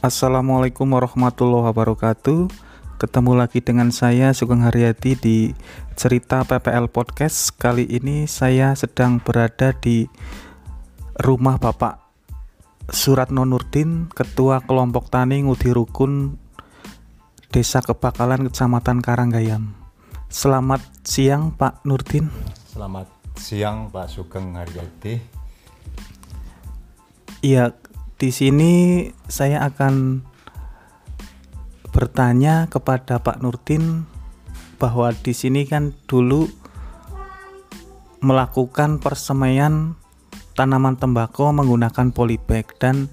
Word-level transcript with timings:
Assalamualaikum 0.00 0.96
warahmatullahi 0.96 1.76
wabarakatuh. 1.76 2.48
Ketemu 2.96 3.36
lagi 3.36 3.60
dengan 3.60 3.92
saya 3.92 4.32
Sugeng 4.32 4.64
Haryadi 4.64 5.12
di 5.12 5.52
Cerita 5.92 6.40
PPL 6.40 6.88
Podcast. 6.88 7.52
Kali 7.60 7.84
ini 7.84 8.24
saya 8.24 8.72
sedang 8.72 9.20
berada 9.20 9.76
di 9.76 10.08
rumah 11.20 11.60
Bapak 11.60 12.00
Suratno 12.88 13.44
Nurdin, 13.44 14.08
Ketua 14.08 14.64
Kelompok 14.64 15.12
Tani 15.12 15.44
Ngudi 15.44 15.68
Rukun 15.68 16.40
Desa 17.52 17.84
Kebakalan 17.84 18.48
Kecamatan 18.48 19.04
Karanggayam. 19.04 19.76
Selamat 20.32 20.80
siang 21.04 21.52
Pak 21.52 21.84
Nurdin. 21.84 22.32
Selamat 22.72 23.04
siang 23.36 23.92
Pak 23.92 24.08
Sugeng 24.08 24.56
Haryadi. 24.56 25.20
Iya, 27.44 27.76
di 28.20 28.28
sini 28.28 29.08
saya 29.32 29.64
akan 29.64 30.20
bertanya 31.88 32.68
kepada 32.68 33.16
Pak 33.16 33.40
Nurdin 33.40 34.04
bahwa 34.76 35.08
di 35.16 35.32
sini 35.32 35.64
kan 35.64 35.96
dulu 36.04 36.44
melakukan 38.20 39.00
persemaian 39.00 39.96
tanaman 40.52 41.00
tembakau 41.00 41.48
menggunakan 41.48 42.12
polybag 42.12 42.68
dan 42.76 43.08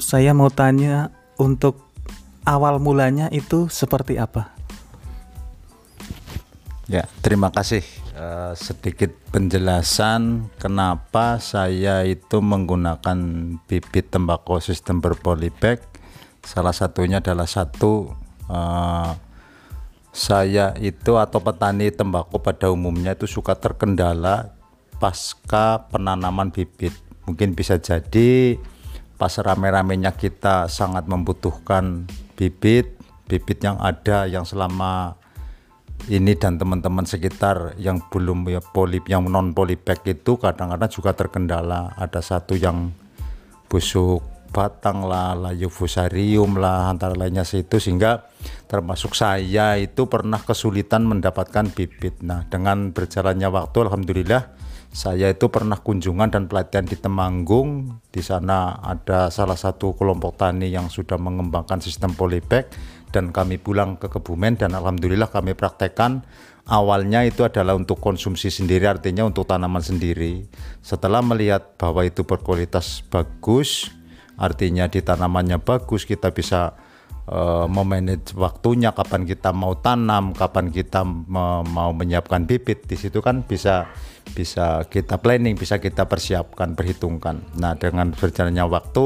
saya 0.00 0.32
mau 0.32 0.48
tanya 0.48 1.12
untuk 1.36 1.84
awal 2.48 2.80
mulanya 2.80 3.28
itu 3.28 3.68
seperti 3.68 4.16
apa? 4.16 4.53
Ya, 6.84 7.08
terima 7.24 7.48
kasih. 7.48 7.80
Uh, 8.12 8.52
sedikit 8.52 9.08
penjelasan 9.32 10.52
kenapa 10.60 11.40
saya 11.40 12.04
itu 12.04 12.44
menggunakan 12.44 13.16
bibit 13.64 14.12
tembakau 14.12 14.60
sistem 14.60 15.00
berpolibag. 15.00 15.80
Salah 16.44 16.76
satunya 16.76 17.24
adalah 17.24 17.48
satu 17.48 18.12
uh, 18.52 19.16
saya 20.12 20.76
itu 20.76 21.16
atau 21.16 21.40
petani 21.40 21.88
tembakau 21.88 22.36
pada 22.36 22.68
umumnya 22.68 23.16
itu 23.16 23.24
suka 23.24 23.56
terkendala 23.56 24.52
pasca 25.00 25.88
penanaman 25.88 26.52
bibit. 26.52 26.92
Mungkin 27.24 27.56
bisa 27.56 27.80
jadi 27.80 28.60
pas 29.16 29.32
rame-ramenya 29.40 30.12
kita 30.12 30.68
sangat 30.68 31.08
membutuhkan 31.08 32.04
bibit, 32.36 32.92
bibit 33.24 33.64
yang 33.64 33.80
ada 33.80 34.28
yang 34.28 34.44
selama 34.44 35.16
ini 36.08 36.36
dan 36.36 36.60
teman-teman 36.60 37.08
sekitar 37.08 37.80
yang 37.80 38.02
belum 38.12 38.44
ya 38.52 38.60
polip 38.60 39.08
yang 39.08 39.24
non 39.24 39.56
polybag 39.56 40.04
itu 40.04 40.36
kadang-kadang 40.36 40.90
juga 40.92 41.16
terkendala. 41.16 41.96
Ada 41.96 42.20
satu 42.20 42.58
yang 42.58 42.92
busuk 43.72 44.20
batang 44.54 45.02
lah 45.02 45.34
layu 45.34 45.66
fusarium 45.66 46.60
lah 46.62 46.86
antara 46.86 47.18
lainnya 47.18 47.42
situ 47.42 47.82
sehingga 47.82 48.30
termasuk 48.70 49.18
saya 49.18 49.74
itu 49.80 50.06
pernah 50.06 50.38
kesulitan 50.38 51.08
mendapatkan 51.08 51.72
bibit. 51.74 52.22
Nah 52.22 52.46
dengan 52.46 52.94
berjalannya 52.94 53.50
waktu 53.50 53.76
alhamdulillah 53.88 54.42
saya 54.94 55.34
itu 55.34 55.50
pernah 55.50 55.74
kunjungan 55.74 56.30
dan 56.30 56.46
pelatihan 56.46 56.86
di 56.86 56.94
Temanggung. 56.94 57.98
Di 58.14 58.22
sana 58.22 58.78
ada 58.78 59.26
salah 59.34 59.58
satu 59.58 59.98
kelompok 59.98 60.38
tani 60.38 60.70
yang 60.70 60.86
sudah 60.86 61.18
mengembangkan 61.18 61.82
sistem 61.82 62.14
polybag 62.14 62.70
dan 63.14 63.30
kami 63.30 63.62
pulang 63.62 63.94
ke 63.94 64.10
Kebumen 64.10 64.58
dan 64.58 64.74
alhamdulillah 64.74 65.30
kami 65.30 65.54
praktekkan. 65.54 66.26
Awalnya 66.64 67.22
itu 67.28 67.46
adalah 67.46 67.76
untuk 67.78 68.00
konsumsi 68.00 68.48
sendiri 68.48 68.88
artinya 68.88 69.22
untuk 69.22 69.46
tanaman 69.46 69.84
sendiri. 69.84 70.48
Setelah 70.82 71.20
melihat 71.22 71.76
bahwa 71.78 72.02
itu 72.02 72.26
berkualitas 72.26 73.06
bagus 73.06 73.92
artinya 74.34 74.90
di 74.90 74.98
tanamannya 74.98 75.62
bagus 75.62 76.02
kita 76.02 76.34
bisa 76.34 76.74
uh, 77.28 77.66
memanage 77.70 78.34
waktunya 78.34 78.90
kapan 78.90 79.24
kita 79.24 79.54
mau 79.54 79.78
tanam 79.78 80.34
kapan 80.34 80.74
kita 80.74 81.06
mau 81.06 81.92
menyiapkan 81.94 82.44
bibit 82.48 82.84
di 82.84 82.96
situ 82.98 83.22
kan 83.22 83.46
bisa 83.46 83.88
bisa 84.34 84.82
kita 84.88 85.20
planning 85.20 85.54
bisa 85.54 85.78
kita 85.78 86.08
persiapkan 86.08 86.72
perhitungkan. 86.74 87.44
Nah 87.60 87.76
dengan 87.76 88.10
berjalannya 88.12 88.64
waktu 88.66 89.04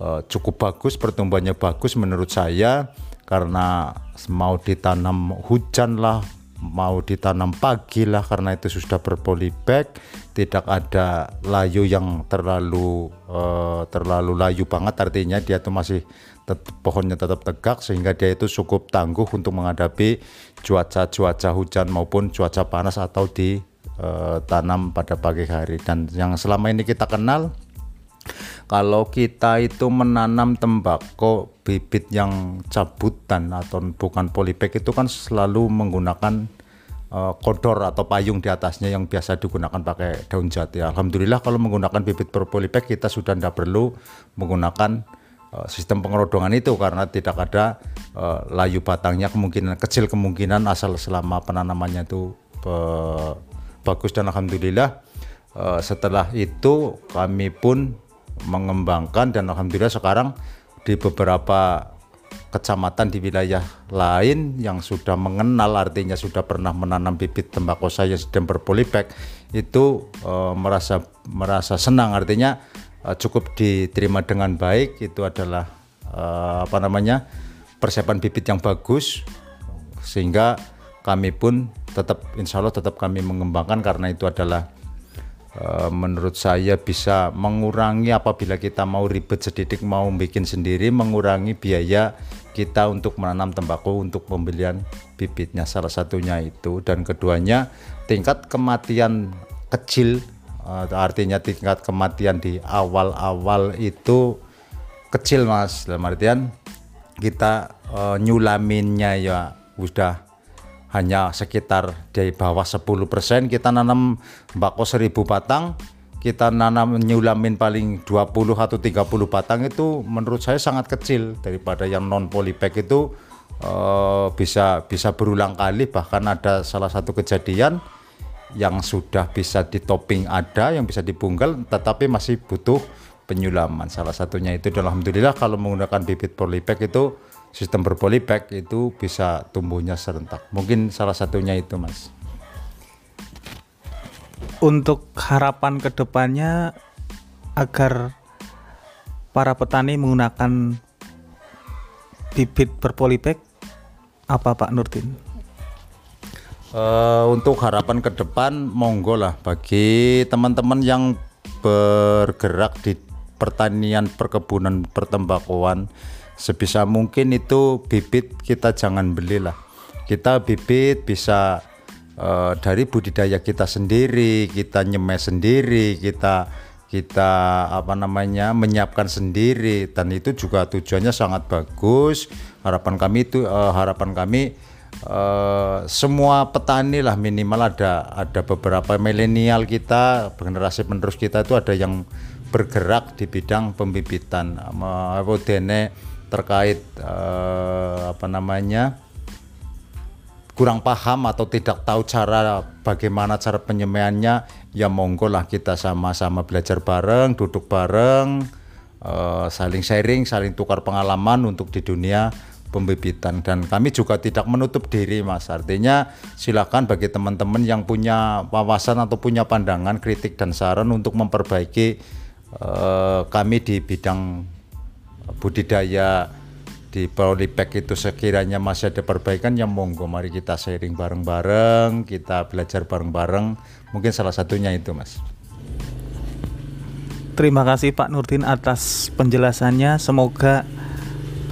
uh, 0.00 0.20
cukup 0.26 0.54
bagus 0.70 0.94
pertumbuhannya 0.96 1.54
bagus 1.58 1.98
menurut 1.98 2.30
saya 2.30 2.94
karena 3.26 3.92
mau 4.30 4.56
ditanam 4.56 5.34
hujan 5.44 5.98
lah 5.98 6.22
mau 6.60 7.04
ditanam 7.04 7.52
pagi 7.52 8.08
lah 8.08 8.24
karena 8.24 8.56
itu 8.56 8.80
sudah 8.80 8.96
berpolibag 9.00 9.92
tidak 10.32 10.64
ada 10.68 11.28
layu 11.44 11.84
yang 11.84 12.24
terlalu 12.28 13.08
uh, 13.28 13.84
terlalu 13.88 14.36
layu 14.36 14.64
banget. 14.64 14.96
Artinya 15.00 15.38
dia 15.40 15.60
itu 15.60 15.68
masih 15.72 16.00
tet 16.46 16.60
pohonnya 16.80 17.18
tetap 17.18 17.42
tegak 17.42 17.82
sehingga 17.82 18.14
dia 18.14 18.32
itu 18.32 18.46
cukup 18.46 18.88
tangguh 18.92 19.26
untuk 19.26 19.52
menghadapi 19.56 20.22
cuaca-cuaca 20.62 21.50
hujan 21.52 21.86
maupun 21.90 22.30
cuaca 22.30 22.68
panas 22.70 22.96
atau 23.02 23.26
ditanam 23.26 24.80
eh, 24.88 24.92
pada 24.94 25.14
pagi 25.18 25.44
hari. 25.48 25.80
Dan 25.82 26.06
yang 26.12 26.38
selama 26.38 26.70
ini 26.70 26.86
kita 26.86 27.08
kenal 27.08 27.50
kalau 28.66 29.06
kita 29.10 29.62
itu 29.62 29.86
menanam 29.90 30.58
tembakau 30.58 31.56
bibit 31.66 32.06
yang 32.14 32.62
cabutan 32.70 33.50
atau 33.50 33.82
bukan 33.94 34.30
polybag 34.30 34.70
itu 34.78 34.90
kan 34.94 35.10
selalu 35.10 35.66
menggunakan 35.66 36.46
uh, 37.10 37.34
kodor 37.38 37.82
atau 37.86 38.06
payung 38.06 38.38
di 38.42 38.50
atasnya 38.50 38.90
yang 38.90 39.06
biasa 39.06 39.38
digunakan 39.38 39.82
pakai 39.82 40.30
daun 40.30 40.50
jati. 40.50 40.82
Alhamdulillah 40.82 41.42
kalau 41.42 41.58
menggunakan 41.58 42.00
bibit 42.02 42.30
berpolibag 42.30 42.86
kita 42.86 43.10
sudah 43.10 43.34
tidak 43.34 43.58
perlu 43.58 43.94
menggunakan 44.38 45.02
uh, 45.54 45.66
sistem 45.66 46.02
pengerodongan 46.02 46.54
itu 46.54 46.74
karena 46.78 47.06
tidak 47.10 47.36
ada 47.38 47.82
uh, 48.14 48.46
layu 48.50 48.82
batangnya 48.82 49.30
kemungkinan 49.30 49.78
kecil 49.78 50.10
kemungkinan 50.10 50.66
asal 50.70 50.94
selama 50.94 51.42
penanamannya 51.42 52.06
itu 52.06 52.34
uh, 52.66 53.34
bagus 53.82 54.10
dan 54.10 54.26
alhamdulillah 54.30 55.02
setelah 55.80 56.28
itu 56.36 57.00
kami 57.16 57.48
pun 57.48 57.96
mengembangkan 58.46 59.34
dan 59.34 59.50
alhamdulillah 59.50 59.92
sekarang 59.92 60.32
di 60.86 60.94
beberapa 60.94 61.92
kecamatan 62.54 63.12
di 63.12 63.18
wilayah 63.20 63.60
lain 63.92 64.56
yang 64.56 64.80
sudah 64.80 65.18
mengenal 65.18 65.76
artinya 65.76 66.16
sudah 66.16 66.46
pernah 66.46 66.72
menanam 66.72 67.18
bibit 67.18 67.52
tembakau 67.52 67.90
saya 67.90 68.16
sedang 68.16 68.48
berpolibag 68.48 69.10
itu 69.52 70.08
e, 70.24 70.32
merasa 70.56 71.04
merasa 71.28 71.76
senang. 71.76 72.16
Artinya 72.16 72.56
e, 73.04 73.12
cukup 73.18 73.52
diterima 73.58 74.24
dengan 74.24 74.56
baik. 74.56 75.02
Itu 75.02 75.26
adalah 75.26 75.68
e, 76.06 76.24
apa 76.64 76.78
namanya 76.80 77.28
persiapan 77.76 78.22
bibit 78.22 78.46
yang 78.48 78.62
bagus 78.62 79.26
sehingga 80.00 80.56
kami 81.02 81.34
pun 81.34 81.68
tetap 81.92 82.24
insya 82.38 82.62
Allah 82.62 82.72
tetap 82.72 82.96
kami 82.96 83.20
mengembangkan 83.20 83.82
karena 83.82 84.10
itu 84.10 84.24
adalah 84.24 84.70
menurut 85.88 86.36
saya 86.36 86.76
bisa 86.76 87.32
mengurangi 87.32 88.12
apabila 88.12 88.60
kita 88.60 88.84
mau 88.84 89.08
ribet 89.08 89.40
sedikit 89.40 89.80
mau 89.80 90.04
bikin 90.12 90.44
sendiri 90.44 90.92
mengurangi 90.92 91.56
biaya 91.56 92.12
kita 92.56 92.88
untuk 92.88 93.20
menanam 93.20 93.52
tembakau 93.52 94.00
untuk 94.00 94.24
pembelian 94.24 94.80
bibitnya. 95.20 95.68
Salah 95.68 95.92
satunya 95.92 96.40
itu. 96.40 96.80
Dan 96.80 97.04
keduanya 97.04 97.68
tingkat 98.08 98.48
kematian 98.48 99.36
kecil 99.68 100.24
eh, 100.64 100.84
artinya 100.96 101.36
tingkat 101.36 101.84
kematian 101.84 102.40
di 102.40 102.56
awal-awal 102.64 103.76
itu 103.76 104.40
kecil 105.12 105.44
mas. 105.44 105.84
Dalam 105.84 106.04
artian 106.08 106.52
kita 107.16 107.72
uh, 107.96 108.20
nyulaminnya 108.20 109.16
ya 109.16 109.56
udah 109.80 110.25
hanya 110.94 111.34
sekitar 111.34 112.10
di 112.14 112.30
bawah 112.30 112.62
10% 112.62 113.50
kita 113.50 113.74
nanam 113.74 114.20
bako 114.54 114.86
1000 114.86 115.10
batang. 115.26 115.74
Kita 116.16 116.50
nanam 116.50 116.98
nyulamin 116.98 117.54
paling 117.54 118.02
20 118.02 118.58
atau 118.58 118.78
30 118.82 119.06
batang 119.30 119.62
itu 119.62 120.02
menurut 120.02 120.42
saya 120.42 120.58
sangat 120.58 120.90
kecil. 120.90 121.38
Daripada 121.38 121.86
yang 121.86 122.10
non 122.10 122.26
polybag 122.26 122.74
itu 122.74 123.14
uh, 123.62 124.34
bisa 124.34 124.82
bisa 124.90 125.14
berulang 125.14 125.54
kali. 125.54 125.86
Bahkan 125.86 126.22
ada 126.26 126.66
salah 126.66 126.90
satu 126.90 127.14
kejadian 127.14 127.78
yang 128.58 128.82
sudah 128.82 129.30
bisa 129.30 129.66
ditoping 129.66 130.26
ada 130.30 130.72
yang 130.74 130.86
bisa 130.86 131.02
dipunggal 131.02 131.66
tetapi 131.66 132.10
masih 132.10 132.42
butuh 132.42 132.78
penyulaman. 133.26 133.90
Salah 133.90 134.14
satunya 134.14 134.54
itu 134.54 134.70
alhamdulillah 134.70 135.34
kalau 135.34 135.58
menggunakan 135.58 136.02
bibit 136.06 136.38
polybag 136.38 136.78
itu 136.86 137.18
sistem 137.56 137.80
berpolibag 137.80 138.52
itu 138.52 138.92
bisa 138.92 139.48
tumbuhnya 139.48 139.96
serentak. 139.96 140.44
Mungkin 140.52 140.92
salah 140.92 141.16
satunya 141.16 141.56
itu, 141.56 141.80
Mas. 141.80 142.12
Untuk 144.60 145.08
harapan 145.16 145.80
ke 145.80 145.88
depannya 145.88 146.76
agar 147.56 148.12
para 149.32 149.56
petani 149.56 149.96
menggunakan 149.96 150.76
bibit 152.36 152.68
berpolibag 152.76 153.40
apa 154.28 154.52
Pak 154.52 154.70
Nurdin? 154.76 155.08
Uh, 156.76 157.32
untuk 157.32 157.56
harapan 157.64 158.04
ke 158.04 158.12
depan 158.12 158.68
monggo 158.68 159.16
lah 159.16 159.32
bagi 159.40 160.28
teman-teman 160.28 160.84
yang 160.84 161.16
bergerak 161.64 162.76
di 162.84 163.00
pertanian 163.40 164.12
perkebunan 164.12 164.84
pertembakuan 164.84 165.88
sebisa 166.36 166.84
mungkin 166.84 167.32
itu 167.32 167.82
bibit 167.88 168.36
kita 168.44 168.76
jangan 168.76 169.16
belilah. 169.16 169.56
Kita 170.06 170.44
bibit 170.44 171.02
bisa 171.02 171.64
uh, 172.20 172.52
dari 172.60 172.86
budidaya 172.86 173.42
kita 173.42 173.66
sendiri 173.66 174.46
kita 174.46 174.86
nyemai 174.86 175.18
sendiri 175.18 175.98
kita 175.98 176.46
kita 176.86 177.32
apa 177.74 177.98
namanya 177.98 178.54
menyiapkan 178.54 179.10
sendiri. 179.10 179.90
Dan 179.90 180.14
itu 180.14 180.32
juga 180.38 180.70
tujuannya 180.70 181.10
sangat 181.10 181.50
bagus. 181.50 182.30
Harapan 182.62 182.94
kami 182.94 183.26
itu 183.26 183.42
uh, 183.42 183.74
harapan 183.74 184.14
kami 184.14 184.54
uh, 185.04 185.82
semua 185.90 186.48
petani 186.54 187.02
lah 187.02 187.18
minimal 187.18 187.74
ada 187.74 188.06
ada 188.14 188.40
beberapa 188.46 188.96
milenial 188.96 189.66
kita 189.66 190.34
generasi 190.38 190.86
penerus 190.86 191.18
kita 191.18 191.42
itu 191.42 191.58
ada 191.58 191.74
yang 191.74 192.06
bergerak 192.54 193.18
di 193.18 193.26
bidang 193.26 193.74
pembibitan. 193.74 194.56
Dene 195.42 196.14
terkait 196.36 196.84
uh, 197.00 198.12
apa 198.12 198.26
namanya 198.28 199.00
kurang 200.52 200.84
paham 200.84 201.24
atau 201.24 201.48
tidak 201.48 201.80
tahu 201.88 202.04
cara 202.04 202.60
bagaimana 202.84 203.40
cara 203.40 203.56
penyemaiannya 203.56 204.34
ya 204.76 204.88
monggo 204.92 205.32
lah 205.32 205.48
kita 205.48 205.80
sama-sama 205.80 206.44
belajar 206.44 206.84
bareng 206.84 207.32
duduk 207.36 207.64
bareng 207.72 208.44
uh, 209.00 209.48
saling 209.48 209.80
sharing 209.80 210.28
saling 210.28 210.52
tukar 210.52 210.84
pengalaman 210.84 211.48
untuk 211.48 211.72
di 211.72 211.80
dunia 211.80 212.28
pembibitan. 212.76 213.40
Dan 213.40 213.64
kami 213.64 213.94
juga 213.94 214.20
tidak 214.20 214.44
menutup 214.44 214.92
diri 214.92 215.24
mas. 215.24 215.48
Artinya 215.48 216.12
silakan 216.36 216.84
bagi 216.84 217.08
teman-teman 217.08 217.64
yang 217.64 217.88
punya 217.88 218.44
wawasan 218.52 219.00
atau 219.00 219.16
punya 219.16 219.48
pandangan 219.48 219.96
kritik 219.96 220.36
dan 220.36 220.52
saran 220.52 220.92
untuk 220.92 221.16
memperbaiki 221.16 221.96
uh, 222.60 223.24
kami 223.32 223.64
di 223.64 223.80
bidang 223.80 224.44
budidaya 225.38 226.30
di 226.90 227.12
Polipek 227.12 227.84
itu 227.84 227.92
sekiranya 227.92 228.56
masih 228.56 228.88
ada 228.88 229.04
perbaikan 229.04 229.52
ya 229.52 229.68
monggo 229.68 230.08
mari 230.08 230.32
kita 230.32 230.56
sharing 230.56 230.96
bareng-bareng 230.96 232.08
kita 232.08 232.48
belajar 232.48 232.88
bareng-bareng 232.88 233.60
mungkin 233.92 234.12
salah 234.16 234.32
satunya 234.32 234.72
itu 234.72 234.96
mas 234.96 235.20
Terima 237.36 237.68
kasih 237.68 237.92
Pak 237.92 238.08
Nurdin 238.08 238.48
atas 238.48 239.12
penjelasannya. 239.12 240.00
Semoga 240.00 240.64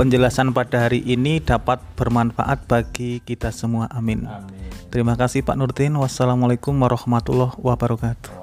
penjelasan 0.01 0.57
pada 0.57 0.89
hari 0.89 1.05
ini 1.05 1.45
dapat 1.45 1.77
bermanfaat 2.01 2.65
bagi 2.65 3.21
kita 3.21 3.53
semua. 3.53 3.93
Amin. 3.93 4.25
Amin. 4.25 4.65
Terima 4.89 5.13
kasih 5.13 5.45
Pak 5.45 5.61
Nurdin. 5.61 5.93
Wassalamualaikum 6.01 6.73
warahmatullahi 6.81 7.61
wabarakatuh. 7.61 8.34